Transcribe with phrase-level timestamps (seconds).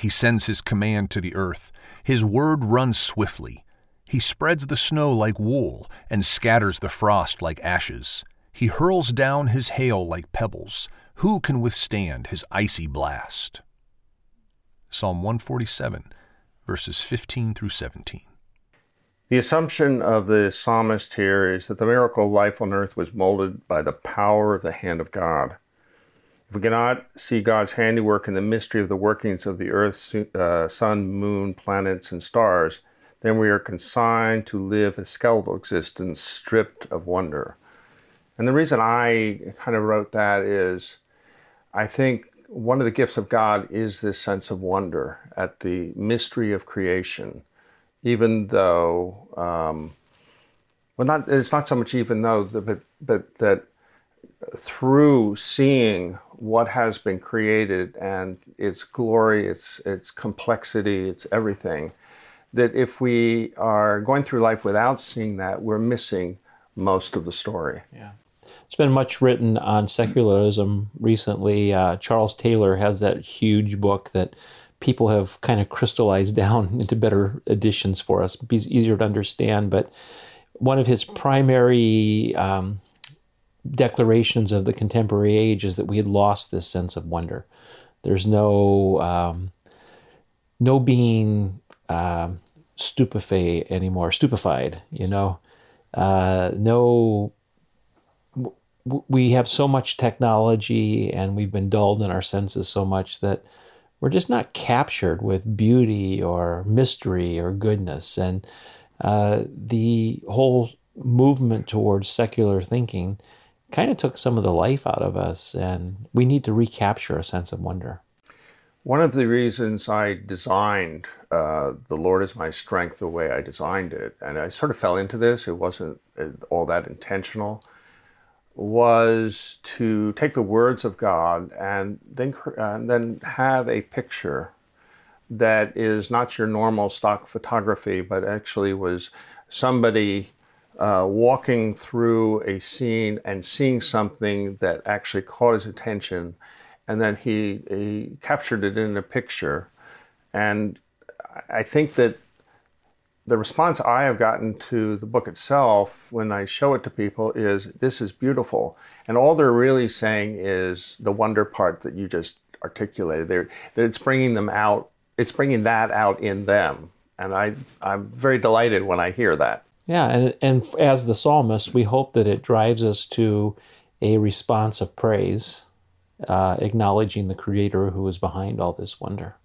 [0.00, 1.72] He sends his command to the earth.
[2.02, 3.66] His word runs swiftly.
[4.08, 8.24] He spreads the snow like wool and scatters the frost like ashes.
[8.50, 10.88] He hurls down his hail like pebbles.
[11.16, 13.60] Who can withstand his icy blast?
[14.88, 16.14] Psalm 147,
[16.66, 18.22] verses 15 through 17.
[19.28, 23.12] The assumption of the psalmist here is that the miracle of life on earth was
[23.12, 25.56] molded by the power of the hand of God.
[26.50, 30.16] If we cannot see God's handiwork in the mystery of the workings of the earth,
[30.34, 32.80] uh, sun, moon, planets, and stars,
[33.20, 37.56] then we are consigned to live a skeletal existence stripped of wonder.
[38.36, 40.98] And the reason I kind of wrote that is
[41.72, 45.92] I think one of the gifts of God is this sense of wonder at the
[45.94, 47.42] mystery of creation,
[48.02, 49.92] even though, um,
[50.96, 53.66] well, not it's not so much even though, but but that
[54.56, 61.92] through seeing what has been created and its glory, its its complexity, its everything,
[62.52, 66.38] that if we are going through life without seeing that, we're missing
[66.74, 67.82] most of the story.
[67.94, 68.12] Yeah.
[68.66, 71.72] It's been much written on secularism recently.
[71.72, 74.34] Uh, Charles Taylor has that huge book that
[74.80, 78.36] people have kind of crystallized down into better editions for us.
[78.50, 79.70] Easier to understand.
[79.70, 79.92] But
[80.54, 82.80] one of his primary um,
[83.68, 87.46] declarations of the contemporary age is that we had lost this sense of wonder.
[88.02, 89.52] There's no um,
[90.58, 92.30] no being uh,
[92.76, 94.82] stupefied anymore, stupefied.
[94.90, 95.38] You know,
[95.94, 97.32] uh, no
[99.08, 103.44] we have so much technology and we've been dulled in our senses so much that
[104.00, 108.16] we're just not captured with beauty or mystery or goodness.
[108.16, 108.46] And
[109.00, 113.18] uh, the whole movement towards secular thinking
[113.70, 117.18] kind of took some of the life out of us, and we need to recapture
[117.18, 118.00] a sense of wonder.
[118.82, 123.42] One of the reasons I designed uh, The Lord is My Strength the way I
[123.42, 127.64] designed it, and I sort of fell into this, it wasn't uh, all that intentional
[128.54, 134.52] was to take the words of God and then and then have a picture
[135.30, 139.10] that is not your normal stock photography, but actually was
[139.48, 140.30] somebody
[140.80, 146.34] uh, walking through a scene and seeing something that actually caught his attention,
[146.88, 149.68] and then he, he captured it in a picture.
[150.32, 150.78] And
[151.48, 152.16] I think that
[153.26, 157.30] the response I have gotten to the book itself when I show it to people
[157.32, 158.76] is this is beautiful.
[159.06, 163.28] And all they're really saying is the wonder part that you just articulated.
[163.28, 166.90] They're, that it's bringing them out, it's bringing that out in them.
[167.18, 169.64] And I, I'm very delighted when I hear that.
[169.86, 173.56] Yeah, and, and as the psalmist, we hope that it drives us to
[174.00, 175.66] a response of praise,
[176.28, 179.36] uh, acknowledging the Creator who is behind all this wonder.